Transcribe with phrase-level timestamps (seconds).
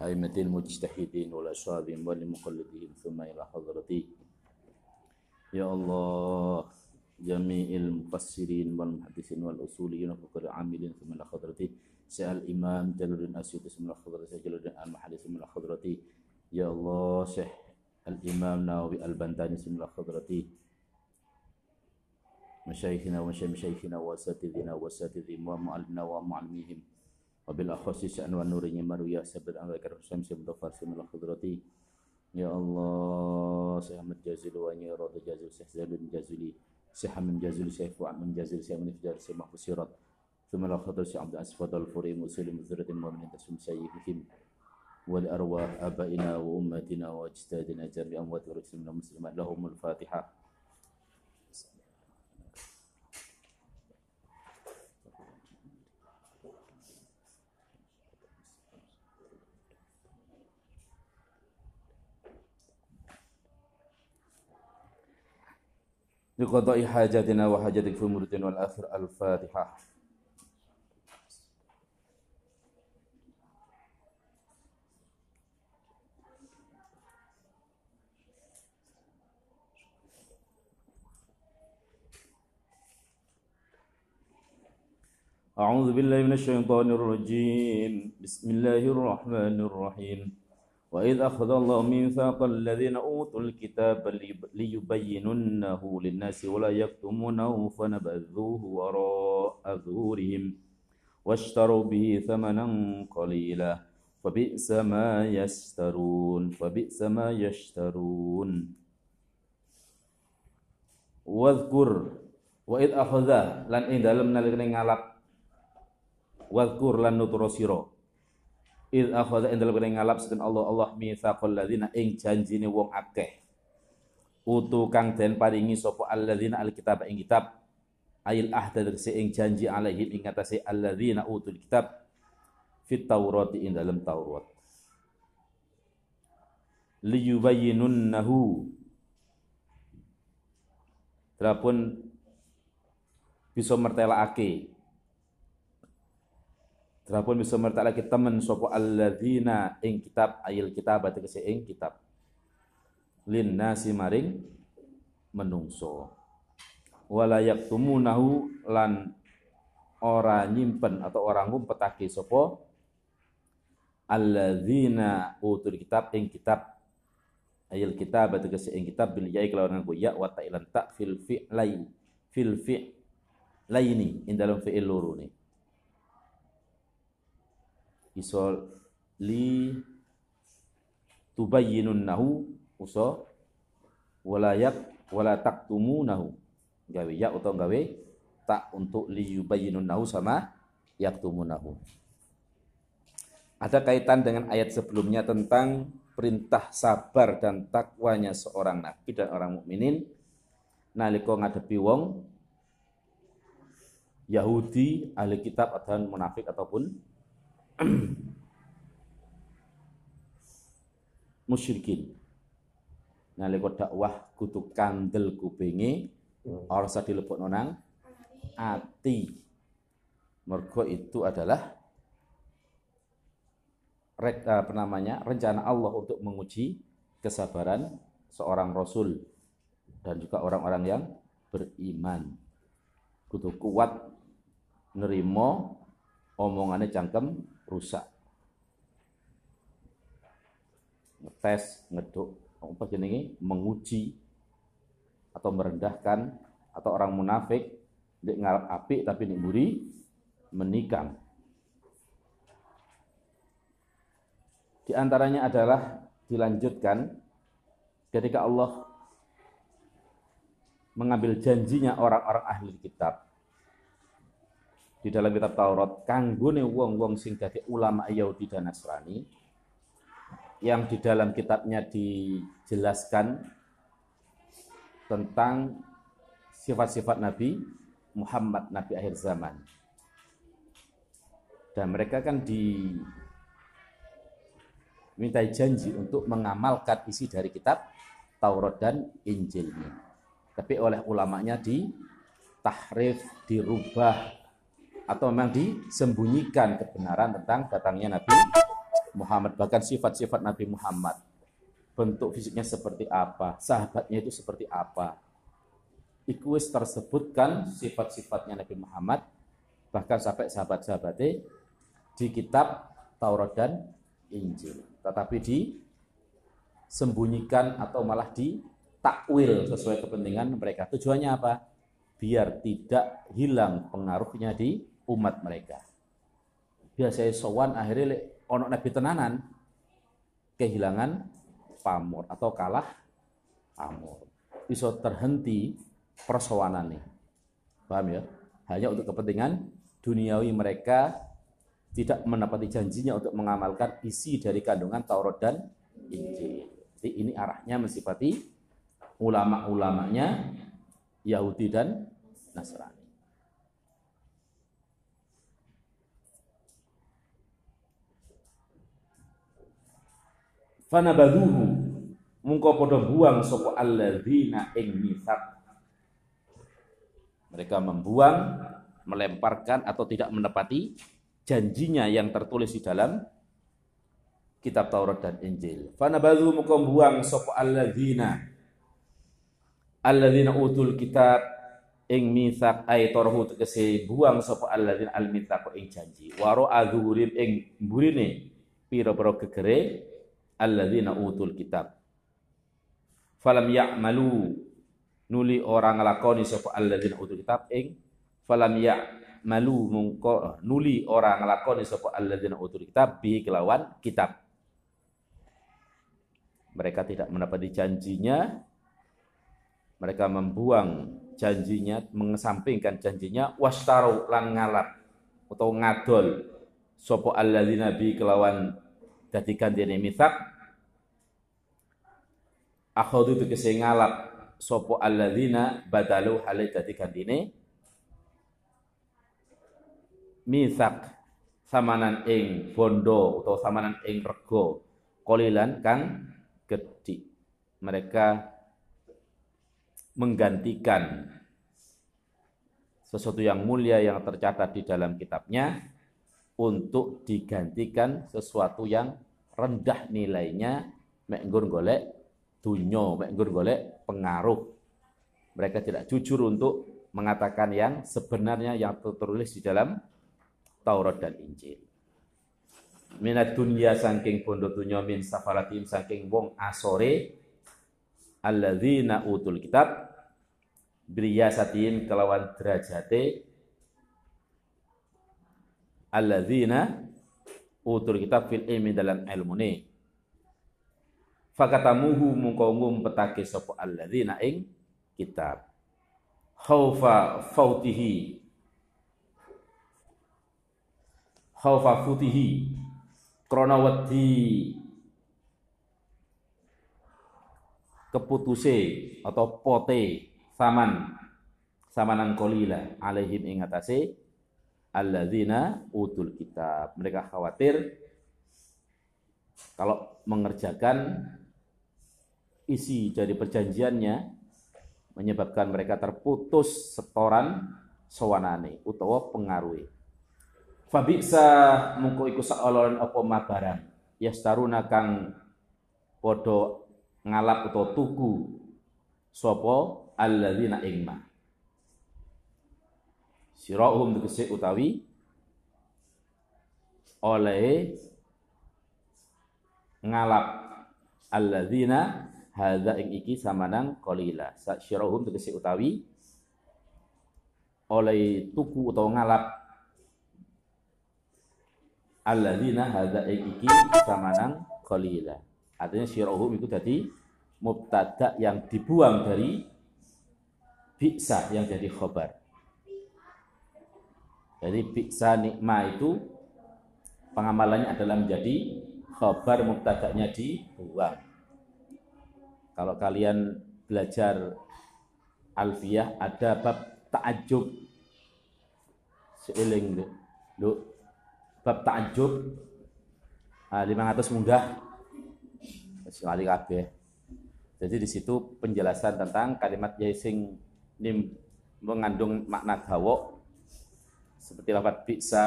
[0.00, 4.00] أئمة المجتهدين والأشرار والمقلدين ثم إلى حضرتي.
[5.52, 6.64] يا الله
[7.20, 11.70] جميع المفسرين والمحدثين والأصوليين وفقر العاملين ثم إلى حضرتي.
[12.08, 15.94] سأل الإمام جلال الدين أسيوطي ثم إلى حضرتي جلال الدين المحلي ثم إلى حضرتي.
[16.52, 17.52] يا الله شيخ
[18.08, 20.40] الإمام ناوي البنداني ثم إلى حضرتي.
[22.68, 26.78] مشايخنا ومشايخ مشايخنا وأساتذنا وأساتذهم ومعلمنا ومعلميهم.
[27.49, 31.61] وبالأخص شأن ونورnya maruya sabir an zakar Husain Syekh Mustafa Simul Khudrati
[32.33, 36.49] Ya Allah Syekh Ahmad Jazil wa Nyirad Jazil Syekh Zalun Jazili
[36.89, 39.93] Syekh Hamid Jazil Syekh Fuad min Jazil Syekh Munif Jar Syekh Mahfuz Sirat
[40.49, 44.25] ثم لا خضر Syekh Abdul Asfad Al-Furi Muslim Muzrat Mu'minin Tasum Sayyidihim
[45.05, 50.19] ولأرواح آبائنا وأمتنا وأجدادنا جميع أموات ورسلنا المسلمات لهم الفاتحة
[66.40, 69.78] لقضاء حاجاتنا وحاجاتك في المرد والآخر الفاتحة.
[85.58, 88.12] أعوذ بالله من الشيطان الرجيم.
[88.20, 90.39] بسم الله الرحمن الرحيم.
[90.90, 94.02] وإذ أخذ الله ميثاق الذين أوتوا الكتاب
[94.54, 100.44] ليبيننه للناس ولا يكتمونه فنبذوه وراء ظهورهم
[101.24, 102.66] واشتروا به ثمنا
[103.10, 103.72] قليلا
[104.24, 108.50] فبئس ما يشترون فبئس ما يشترون.
[111.30, 111.90] واذكر
[112.66, 113.28] وإذ أخذ
[113.70, 115.02] لن إن dalam nalikane ngalap
[116.50, 117.46] واذكر lan nuturo
[118.90, 123.38] Id akhadha ing dalem ngalap seken Allah Allah mitsaqal ladzina ing janjine wong akeh.
[124.42, 127.54] Utu kang den paringi sapa alladzina alkitab ing kitab.
[128.26, 132.02] Ail ahda tegese ing janji alaihim ing atase alladzina utul kitab
[132.90, 134.44] fit Taurati ing dalem Taurat.
[137.06, 138.66] Liyubayyinunnahu
[141.40, 141.96] Terapun
[143.56, 144.68] bisa mertelakake
[147.10, 151.98] Terapun bisa mertak lagi temen sopo alladzina ing kitab ayil kitab kese ing kitab.
[153.26, 154.38] Lin nasi maring
[155.34, 156.06] menungso.
[157.10, 159.10] Wala yaktumunahu lan
[160.06, 162.62] ora nyimpen atau orang ngumpetake sopo
[164.06, 166.62] alladzina utul kitab ing kitab
[167.74, 171.74] ayil kitab kese ing kitab bil yai kelawan nganggo ya wa ta'ilan ta fil fi'lai
[172.30, 175.39] fil fi'laini ing dalam fi'il loro nih
[178.18, 178.70] iso
[179.20, 179.74] li
[181.38, 182.28] tubayyinunnahu
[182.80, 183.26] uso
[184.26, 184.74] walayak
[185.10, 186.34] wala taktumunahu
[186.90, 187.80] gawe ya atau gawe
[188.46, 190.50] tak untuk li yubayyinunnahu sama
[190.98, 191.78] yaktumunahu
[193.60, 200.08] ada kaitan dengan ayat sebelumnya tentang perintah sabar dan takwanya seorang nabi dan orang mukminin.
[200.96, 202.24] Nalika ngadepi wong
[204.32, 206.88] Yahudi, ahli kitab atau munafik ataupun
[211.50, 212.12] musyrikin.
[213.40, 216.12] Nalika dakwah kudu kandel kupinge
[216.68, 217.72] ora usah dilebokno nang
[218.52, 219.32] ati.
[220.44, 221.72] Mergo itu adalah
[224.20, 226.84] apa namanya rencana Allah untuk menguji
[227.24, 227.96] kesabaran
[228.28, 229.24] seorang rasul
[230.04, 231.08] dan juga orang-orang yang
[231.48, 232.36] beriman.
[233.32, 234.04] Kudu kuat
[234.92, 235.80] nerimo
[236.36, 238.02] omongannya cangkem rusak.
[241.22, 242.34] Ngetes ngeduk.
[242.60, 243.38] Apa jenenge?
[243.38, 244.18] Menguji
[245.30, 246.34] atau merendahkan
[246.74, 247.70] atau orang munafik
[248.20, 249.66] di ngarap api tapi di buri
[250.52, 251.14] menikam.
[254.84, 257.14] Di antaranya adalah dilanjutkan
[258.10, 258.90] ketika Allah
[260.98, 263.29] mengambil janjinya orang-orang ahli kitab
[265.00, 269.24] di dalam kitab Taurat kanggone wong-wong sing dadi ulama Yahudi dan Nasrani
[270.60, 273.40] yang di dalam kitabnya dijelaskan
[275.08, 275.80] tentang
[276.52, 277.56] sifat-sifat Nabi
[278.12, 279.56] Muhammad Nabi akhir zaman.
[281.72, 282.92] Dan mereka kan di
[285.16, 287.88] minta janji untuk mengamalkan isi dari kitab
[288.36, 289.96] Taurat dan Injilnya.
[290.52, 291.88] Tapi oleh ulamanya di
[292.60, 294.39] tahrif, dirubah,
[295.10, 298.30] atau memang disembunyikan kebenaran tentang datangnya Nabi
[299.18, 301.18] Muhammad bahkan sifat-sifat Nabi Muhammad.
[301.98, 305.18] Bentuk fisiknya seperti apa, sahabatnya itu seperti apa.
[306.30, 309.26] Iku tersebutkan sifat-sifatnya Nabi Muhammad,
[309.90, 311.42] bahkan sampai sahabat-sahabatnya
[312.14, 313.82] di kitab Taurat dan
[314.30, 314.78] Injil.
[315.02, 320.86] Tetapi disembunyikan atau malah ditakwil sesuai kepentingan mereka.
[320.86, 321.66] Tujuannya apa?
[322.16, 325.82] Biar tidak hilang pengaruhnya di umat mereka.
[326.94, 329.32] Biasanya sowan akhirnya onok nabi tenanan
[330.54, 331.26] kehilangan
[331.82, 332.86] pamor atau kalah
[333.74, 334.28] pamor.
[334.68, 335.74] Bisa terhenti
[336.14, 337.02] persoalan nih.
[337.90, 338.22] Paham ya?
[338.70, 339.66] Hanya untuk kepentingan
[340.04, 341.18] duniawi mereka
[341.90, 345.58] tidak menepati janjinya untuk mengamalkan isi dari kandungan Taurat dan
[346.06, 346.70] Injil.
[347.00, 348.38] Jadi ini arahnya mensifati
[349.18, 350.54] ulama-ulamanya
[351.26, 352.06] Yahudi dan
[352.54, 352.99] Nasrani.
[360.90, 361.62] Fanabaduhu
[362.42, 365.62] mungko padha buang sapa alladzina ing mitsaq.
[367.54, 368.36] Mereka membuang,
[369.06, 370.98] melemparkan atau tidak menepati
[371.46, 373.22] janjinya yang tertulis di dalam
[374.58, 375.94] kitab Taurat dan Injil.
[375.94, 378.38] Fanabadhu mukom buang sapa alladzina
[380.02, 381.42] alladzina utul kitab
[382.10, 386.34] ing mithaq ay torhu tegese buang sapa alladzina al mithaq ing janji.
[386.38, 388.50] Waro adzuhurim ing burine
[388.90, 389.78] pira-pira gegere
[390.60, 391.96] alladzina utul kitab.
[393.40, 394.52] Falam ya'malu
[395.32, 397.96] nuli orang nglakoni sapa alladzina utul kitab ing
[398.44, 398.98] falam ya'
[399.46, 404.36] malu mungko nuli orang nglakoni sapa alladzina utul kitab bi kelawan kitab.
[406.76, 408.60] Mereka tidak menepati janjinya,
[409.98, 414.88] mereka membuang janjinya, mengesampingkan janjinya, wastaru lan ngalap
[415.50, 416.26] atau ngadol
[416.94, 418.76] sapa alladzina bi kelawan
[419.30, 420.49] dadi gandene mithaq
[422.94, 424.30] akhadhu tegese ngalap.
[424.60, 427.38] Sapa alladzina badalu hale dadi gandene
[430.44, 431.08] misak
[431.64, 434.84] samanan ing bondo atau samanan ing rego.
[435.24, 436.28] Kolilan kang
[436.68, 437.24] gede
[437.80, 438.52] mereka
[440.20, 441.24] menggantikan
[443.08, 445.88] sesuatu yang mulia yang tercatat di dalam kitabnya
[446.60, 449.16] untuk digantikan sesuatu yang
[449.56, 450.92] rendah nilainya.
[451.30, 452.19] Mek golek
[452.60, 454.60] dunyo mek golek pengaruh
[455.56, 459.98] mereka tidak jujur untuk mengatakan yang sebenarnya yang tertulis di dalam
[460.80, 461.76] Taurat dan Injil.
[463.18, 467.42] Minat dunia saking bondo dunya min safaratim saking wong asore
[468.40, 470.08] alladzina utul kitab
[471.10, 473.42] briyasatin kelawan derajate
[476.14, 477.02] alladzina
[477.82, 479.89] utul kitab fil ilmi dalam ilmune
[481.60, 484.64] fakatamuhu mungko ngumpetake sapa alladzina ing
[485.12, 485.68] kitab.
[486.56, 488.40] Khaufa fautihi.
[491.60, 492.72] Khaufa futihi.
[493.44, 494.72] Krana wedi.
[498.08, 498.76] Keputuse
[499.20, 501.20] atau pote saman.
[501.92, 504.16] Samanan kolila alaihim ing atase
[504.96, 506.96] alladzina utul kitab.
[506.96, 508.00] Mereka khawatir
[509.76, 511.28] kalau mengerjakan
[512.70, 514.14] isi dari perjanjiannya
[515.18, 517.66] menyebabkan mereka terputus setoran
[518.06, 520.00] sawanane utawa pengaruhi
[520.90, 521.46] Fabiksa
[522.02, 523.80] mungko iku saolon apa ma barang.
[524.18, 525.30] Yastaruna kang
[526.18, 526.82] padha
[527.22, 528.58] ngalap utawa tuku
[529.30, 531.30] sapa alladzina ingma.
[533.54, 535.06] Sirahum tegese utawi
[537.22, 537.94] oleh
[540.02, 540.46] ngalap
[541.30, 544.52] alladzina hadza ing iki samanang qalila.
[544.84, 546.04] Sirahum tegese utawi
[547.88, 549.44] oleh tuku utawa ngalap
[552.28, 553.64] alladzina hadza iki
[554.04, 555.40] samanan qalila.
[555.80, 557.08] Artinya syirahum itu tadi
[557.64, 559.64] mubtada yang dibuang dari
[561.00, 562.36] bisa yang jadi khobar.
[564.60, 566.20] Jadi bisa nikma itu
[567.32, 568.84] pengamalannya adalah menjadi
[569.16, 571.29] khobar mubtada'nya dibuang.
[572.80, 574.56] Kalau kalian belajar
[575.52, 577.68] alfiyah ada bab ta'ajub.
[579.44, 580.00] Seiling
[580.56, 580.80] lu
[581.60, 582.56] bab takjub
[583.68, 584.80] uh, 500 munggah.
[586.08, 586.88] Sekali kabeh.
[587.84, 590.56] Jadi di situ penjelasan tentang kalimat yaising
[591.04, 591.36] nim
[591.84, 593.44] mengandung makna gawo
[594.40, 595.44] seperti lafaz bisa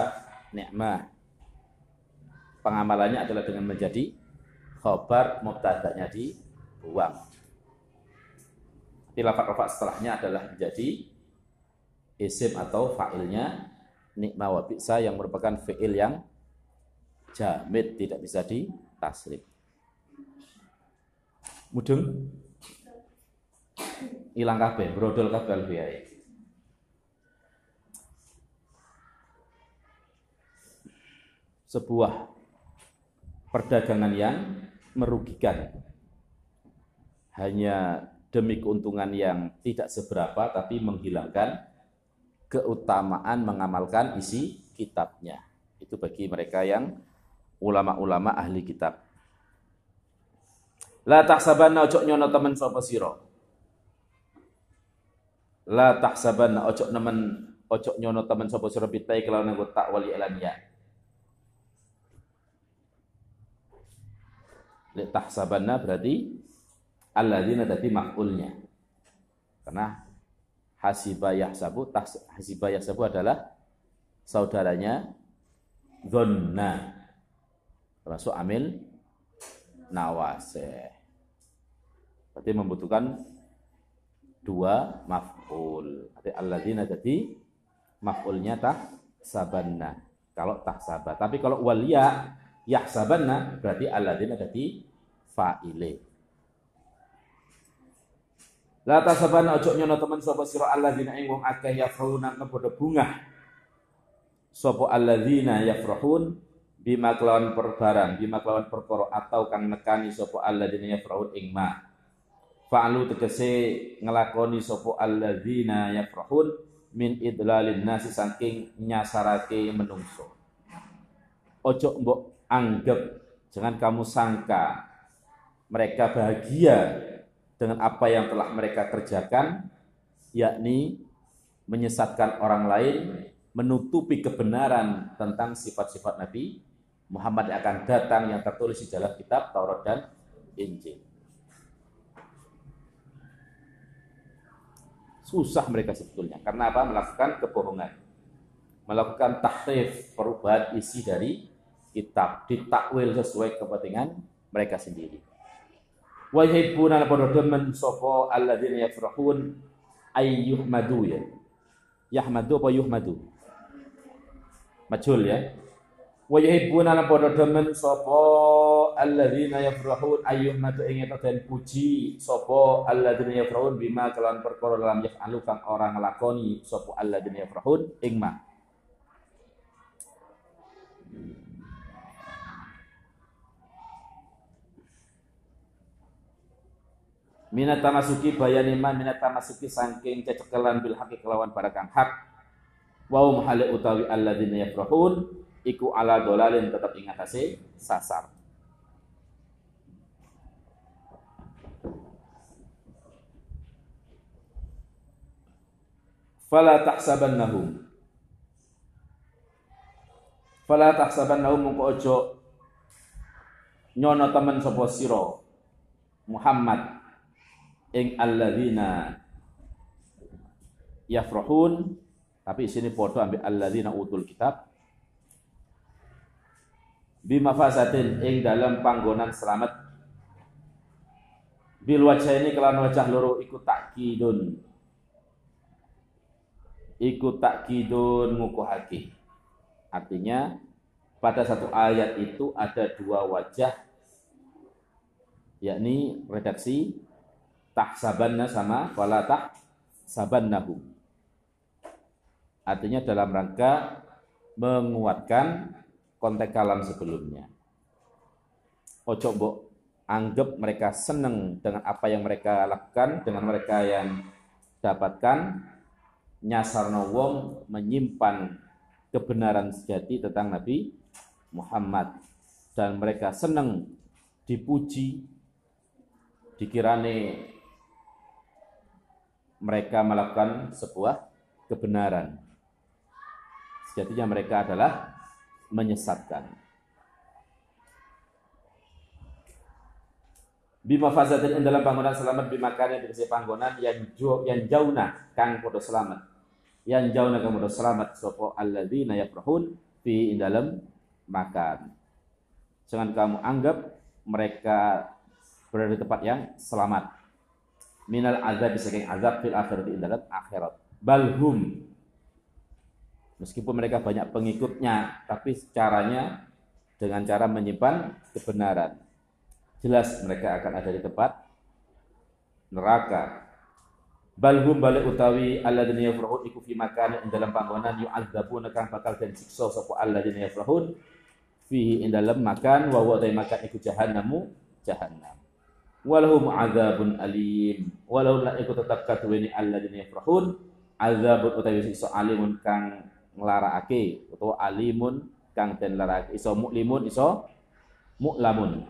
[0.53, 1.09] nikmah
[2.61, 4.13] pengamalannya adalah dengan menjadi
[4.81, 6.09] khobar mubtada'nya
[6.83, 7.15] dibuang.
[9.15, 11.07] Tapi lafaz-lafaz setelahnya adalah menjadi
[12.19, 13.71] isim atau fa'ilnya
[14.19, 16.19] nikma wa bi'sa yang merupakan fi'il yang
[17.31, 19.47] jamid tidak bisa ditasrif.
[21.71, 22.29] Mudeng
[24.35, 25.97] ilang kabeh, brodol kabeh alfiyae.
[31.69, 32.29] Sebuah
[33.49, 34.35] perdagangan yang
[34.93, 35.73] merugikan
[37.37, 41.69] hanya demi keuntungan yang tidak seberapa tapi menghilangkan
[42.49, 45.41] keutamaan mengamalkan isi kitabnya.
[45.81, 46.97] Itu bagi mereka yang
[47.57, 49.01] ulama-ulama ahli kitab.
[51.03, 53.11] La tahsabanna ojo nyono temen sapa sira.
[55.67, 57.17] La tahsabanna ojo nemen
[57.67, 60.53] ojo nyono temen sapa sira bitai kelawan nggo tak wali alania.
[64.93, 66.39] La tahsabanna berarti
[67.13, 68.49] alladzina tadi maf'ulnya.
[69.63, 70.03] Karena
[70.83, 71.87] hasiba yahsabu
[72.35, 73.55] hasiba yahsabu adalah
[74.27, 75.15] saudaranya
[76.03, 76.99] dhanna
[78.03, 78.83] termasuk amil
[79.93, 80.91] nawaseh.
[82.35, 83.23] Berarti membutuhkan
[84.43, 86.11] dua maf'ul.
[86.11, 87.31] Berarti alladzina jadi
[88.03, 88.77] maf'ulnya tah
[89.23, 89.95] sabanna.
[90.33, 91.15] Kalau tak sabar.
[91.15, 94.83] Tapi kalau walia yahsabanna berarti alladzina jadi
[95.31, 96.12] fa'ile.
[98.83, 103.07] La tasabana ojo nyono teman sapa sira alladzina ing wong akeh yafrahuna kepada bunga.
[104.51, 106.35] Sapa alladzina yafrahun
[106.83, 111.79] bima kelawan perbarang, bima kelawan perkara atau kang nekani sapa alladzina yafrahun ing ma.
[112.67, 113.51] Fa'alu tegese
[114.03, 116.51] ngelakoni sapa alladzina yafrahun
[116.91, 120.27] min idlalin nasi saking nyasarake menungso.
[121.63, 122.99] Ojo mbok anggap,
[123.47, 124.91] jangan kamu sangka
[125.71, 126.99] mereka bahagia
[127.63, 129.71] dengan apa yang telah mereka kerjakan,
[130.35, 130.99] yakni
[131.63, 132.95] menyesatkan orang lain,
[133.55, 136.59] menutupi kebenaran tentang sifat-sifat Nabi
[137.07, 140.11] Muhammad yang akan datang yang tertulis di dalam kitab Taurat dan
[140.59, 140.99] Injil.
[145.23, 146.43] Susah mereka sebetulnya.
[146.43, 146.83] Karena apa?
[146.83, 147.91] Melakukan kebohongan.
[148.83, 151.47] Melakukan tahrif, perubahan isi dari
[151.95, 152.43] kitab.
[152.45, 154.19] Ditakwil sesuai kepentingan
[154.51, 155.32] mereka sendiri.
[156.33, 159.53] Wa yuhibbuna la padha demen sapa alladzina yafrahun
[160.17, 161.21] ayyuhmadu ya.
[162.09, 163.13] Yahmadu apa yuhmadu?
[164.89, 165.53] Majul ya
[166.33, 173.75] wa yuhibbuna lan padha demen sapa alladzina yafrahun ayyuhma ing den puji sapa alladzina yafrahun
[173.75, 178.39] bima kelawan perkara dalam yafalu kang ora nglakoni sapa alladzina yafrahun ing ma
[187.53, 192.09] Minat tamasuki bayani man minat tamasuki saking cecekelan bil haqi kelawan kang hak.
[193.13, 195.29] Wa hum utawi alladzina yafrahun
[195.61, 198.33] iku ala dolalin tetap ingat hasil sasar.
[206.49, 207.85] Fala tahsabannahum
[210.65, 212.17] Fala tahsabannahum mungko ojo
[213.93, 215.37] nyono temen sapa sira?
[216.25, 217.02] Muhammad
[217.93, 219.21] ing alladzina
[221.07, 221.95] yafrahun
[222.43, 224.67] tapi sini padha ambil alladzina utul kitab.
[227.23, 229.79] Bimafasatin ing dalam panggonan selamat.
[231.79, 234.59] Bil wajah ini kelan wajah loro ikut takkidun.
[236.99, 239.23] Ikut takkidun ngukuhaki
[239.93, 240.57] artinya
[241.21, 243.77] pada satu ayat itu ada dua wajah
[245.61, 246.97] yakni redaksi
[247.73, 250.93] tahsabanna sama wala tahsabannahu
[252.63, 254.01] artinya dalam rangka
[254.55, 255.75] menguatkan
[256.21, 257.51] konteks kalam sebelumnya.
[259.03, 259.55] Ojo mbok
[260.07, 264.23] anggap mereka senang dengan apa yang mereka lakukan, dengan mereka yang
[264.79, 265.59] dapatkan,
[266.43, 268.55] nyasar wong menyimpan
[269.11, 270.95] kebenaran sejati tentang Nabi
[271.51, 272.15] Muhammad
[272.73, 273.85] dan mereka senang
[274.47, 275.23] dipuji
[276.57, 277.47] dikirane
[279.63, 281.23] mereka melakukan sebuah
[281.71, 282.43] kebenaran
[283.93, 285.13] sejatinya mereka adalah
[285.69, 286.49] menyesatkan.
[290.83, 295.63] Bima fazatin dalam bangunan selamat bimakan yang dikasih panggonan yang jauh yang jauh nah kang
[295.63, 296.27] podo selamat.
[296.83, 299.71] Yang jauh nah kang podo selamat sopo alladzina yafrahun
[300.03, 300.81] fi dalam
[301.31, 302.03] makan.
[302.83, 303.77] jangan kamu anggap
[304.27, 305.07] mereka
[305.71, 307.22] berada di tempat yang selamat
[308.07, 310.73] minal azab saking azab fil akhirat di dalam akhirat.
[311.03, 311.83] Balhum
[313.39, 316.47] meskipun mereka banyak pengikutnya tapi caranya
[316.99, 318.99] dengan cara menyimpan kebenaran.
[319.83, 321.31] Jelas mereka akan ada di tempat
[322.71, 323.43] neraka.
[324.33, 329.69] Balhum balik utawi alladzina yafrahun iku fi makan dalam panggonan yu'adzabuna kang bakal den siksa
[329.69, 330.97] sapa alladzina yafrahun
[331.69, 334.49] fihi ing dalam makan wa makan iku jahannamu
[334.81, 335.42] jahannam
[336.03, 337.91] walahum azabun alim.
[338.07, 340.55] Walau la iku tetap katuweni alladzina yafrahun.
[340.99, 345.25] Azabun utawi siksa alimun kang nglarakake utawa alimun
[345.57, 347.49] kang den larakake iso muklimun iso
[348.21, 348.85] muklamun.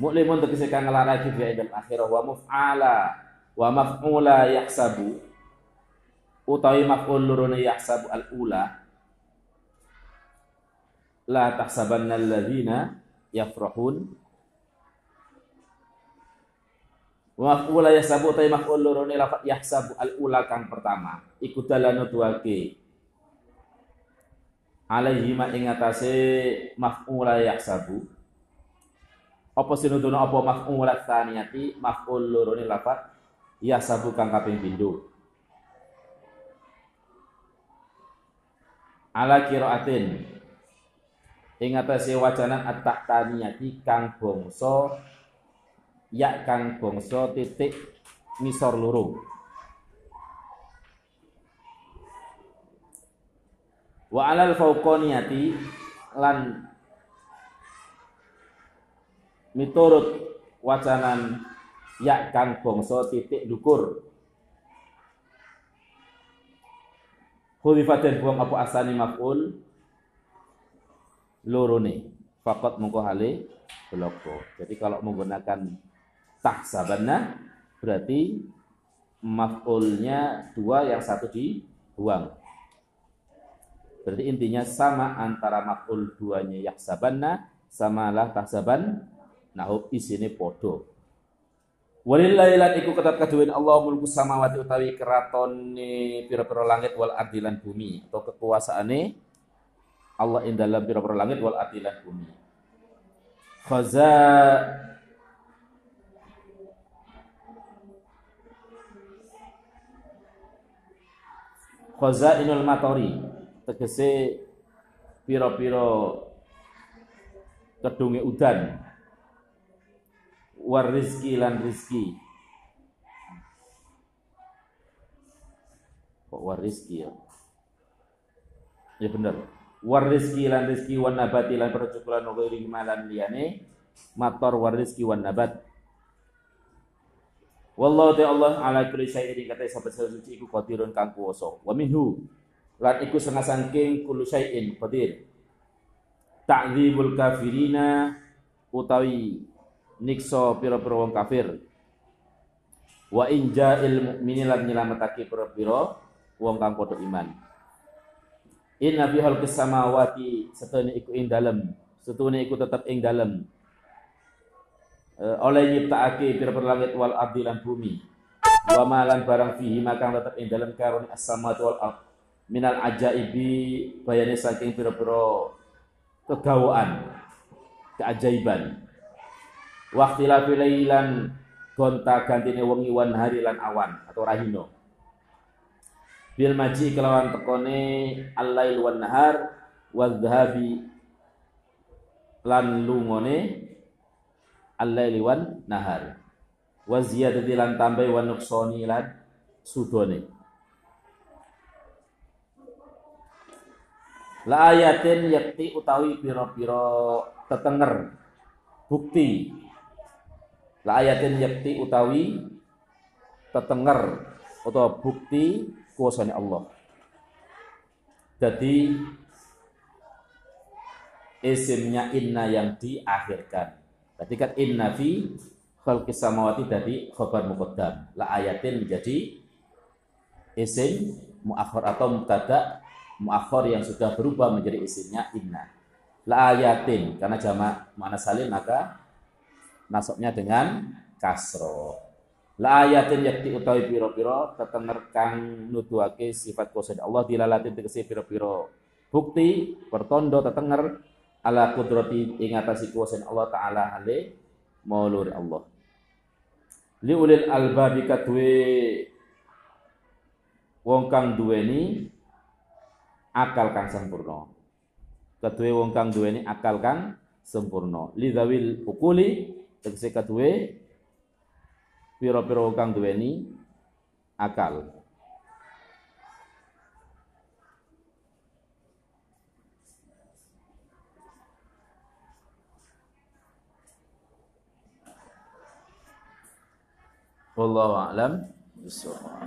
[0.00, 2.96] Muklimun tegese kang nglarake fi dalam akhirah wa muf'ala
[3.54, 5.20] wa maf'ula yahsabu.
[6.46, 8.86] Utawi maf'ul lurune yahsabu al-ula.
[11.26, 13.02] La tahsabanna alladhina
[13.34, 14.06] yafrahun
[17.36, 21.20] wa maf'ula yahsabu utawi maf'ul lurune lafat yahsabu al-ula kang pertama.
[21.38, 22.80] Iku dalanu duake.
[24.88, 26.14] Alaihi ma ing atase
[26.80, 28.16] maf'ula yahsabu
[29.56, 31.80] apa sinudono apa maf'ula tsaniyati?
[31.80, 33.08] Maf'ul lurune lafat
[34.12, 35.08] kang kaping pindho.
[39.16, 40.28] Ala qiraatin.
[41.56, 41.72] Ing
[42.20, 45.00] wajanan at-tahtaniyati kang bangsa
[46.16, 47.76] ya kang bangsa titik
[48.40, 49.20] misor loro.
[54.08, 55.52] Wa alal fauqaniyati
[56.16, 56.64] lan
[59.52, 61.44] miturut wacanan
[62.00, 64.00] ya kang bangsa titik dukur.
[67.60, 69.58] Hudifat dan buang apa asani maf'ul?
[71.46, 73.50] Lorone fakot mungko hale
[73.90, 74.38] bloko.
[74.58, 75.74] Jadi kalau menggunakan
[76.46, 77.42] tahsabanna
[77.82, 78.38] berarti
[79.18, 82.30] maf'ulnya dua yang satu dibuang.
[84.06, 89.02] Berarti intinya sama antara maf'ul duanya yahsabanna samalah tahsaban
[89.58, 90.86] nahu isine podo.
[92.06, 97.58] Walillahi lan iku ketat kaduwin Allah mulku samawati utawi keratone pira-pira langit wal ardi lan
[97.58, 99.00] bumi atau kekuasaane
[100.22, 102.30] Allah ing dalam pira-pira langit wal ardi lan bumi.
[103.66, 104.14] Khaza
[111.96, 113.10] Khazainul matori.
[113.66, 114.40] Tegese
[115.26, 115.82] pira-pira
[117.82, 118.78] kedunge udan.
[120.60, 122.14] War rizki lan rizki.
[126.30, 127.10] Kok war rizki ya?
[129.02, 129.34] Ya bener.
[129.82, 133.66] War rizki lan rizki wan nabati lan percukulan ghairi malan liyane.
[134.14, 135.65] Mator war rizki wan nabat
[137.76, 141.60] Wallahu ta Allah ala kulli syai'in kata sahabat suci iku qadirun kang kuwasa.
[141.60, 142.24] Wa minhu
[142.80, 145.28] lan iku setengah saking kullu syai'in qadir.
[146.48, 148.16] Ta'dzibul kafirina
[148.72, 149.44] utawi
[150.00, 151.60] nikso pira-pira wong kafir.
[153.12, 156.00] Wa inja'il mukminin lan nyelametake pira-pira
[156.40, 157.28] wong kang padha iman.
[158.80, 163.48] Inna fi khalqis samawati setune iku ing dalem setune iku tetep ing dalem
[165.16, 168.00] oleh nyiptakake pira-pira langit wal ardi lan bumi.
[168.66, 171.96] Wa malan barang fihi makang tetep ing dalem karone as-samawati wal ard.
[172.46, 173.50] Minal ajaibi
[174.06, 175.50] bayane saking pira-pira
[176.28, 177.10] kegawaan
[177.98, 178.84] keajaiban.
[179.96, 181.32] Waktilafi lailan
[181.78, 184.68] gonta gantine wengi wan hari lan awan atau rahino.
[186.36, 187.80] Bil maji kelawan tekone
[188.36, 189.56] al-lail wan nahar
[189.96, 190.84] wadhabi
[192.44, 193.65] lan lungone
[194.78, 196.20] al-laili wan nahar.
[196.86, 199.04] Wa ziyadati lan tambahi wan nuksoni lan
[199.66, 200.22] sudone.
[204.46, 208.14] La ayatin yakti utawi piro-piro tetenger
[208.86, 209.50] bukti
[210.86, 212.38] La ayatin yakti utawi
[213.50, 214.22] tetenger
[214.62, 215.66] atau bukti
[215.98, 216.70] kuasanya Allah.
[218.38, 218.94] Jadi
[221.42, 223.85] isimnya inna yang diakhirkan.
[224.16, 225.28] Tadi kan inna fi
[225.84, 228.16] khalqis samawati tadi khabar muqaddam.
[228.16, 229.38] La ayatin menjadi
[230.56, 232.80] isim muakhir atau mubtada
[233.20, 235.68] muakhir yang sudah berubah menjadi isimnya inna.
[236.26, 238.98] La ayatin karena jamak mana salim maka
[239.86, 242.00] nasabnya dengan kasro.
[242.56, 248.72] La ayatin yakti utawi piro-piro tetenger kang nuduhake sifat kuasa Allah dilalatin tegese piro-piro
[249.12, 251.04] bukti pertondo tetenger
[251.46, 252.58] ala kudrati ing
[252.90, 254.34] kuasa Allah taala ale
[254.82, 255.62] maulur Allah.
[257.06, 258.50] Li ulil albabi kadue
[260.82, 262.10] wong kang duweni
[263.30, 264.50] akal kang sempurna.
[265.38, 267.14] Kadue wong kang duweni akal kang
[267.46, 268.10] sempurna.
[268.18, 269.54] Li zawil ukuli
[269.86, 270.82] tegese kadue
[272.18, 273.54] pira-pira wong kang duweni
[274.34, 274.95] akal
[287.56, 288.46] والله أعلم.
[288.76, 289.46] بالصواب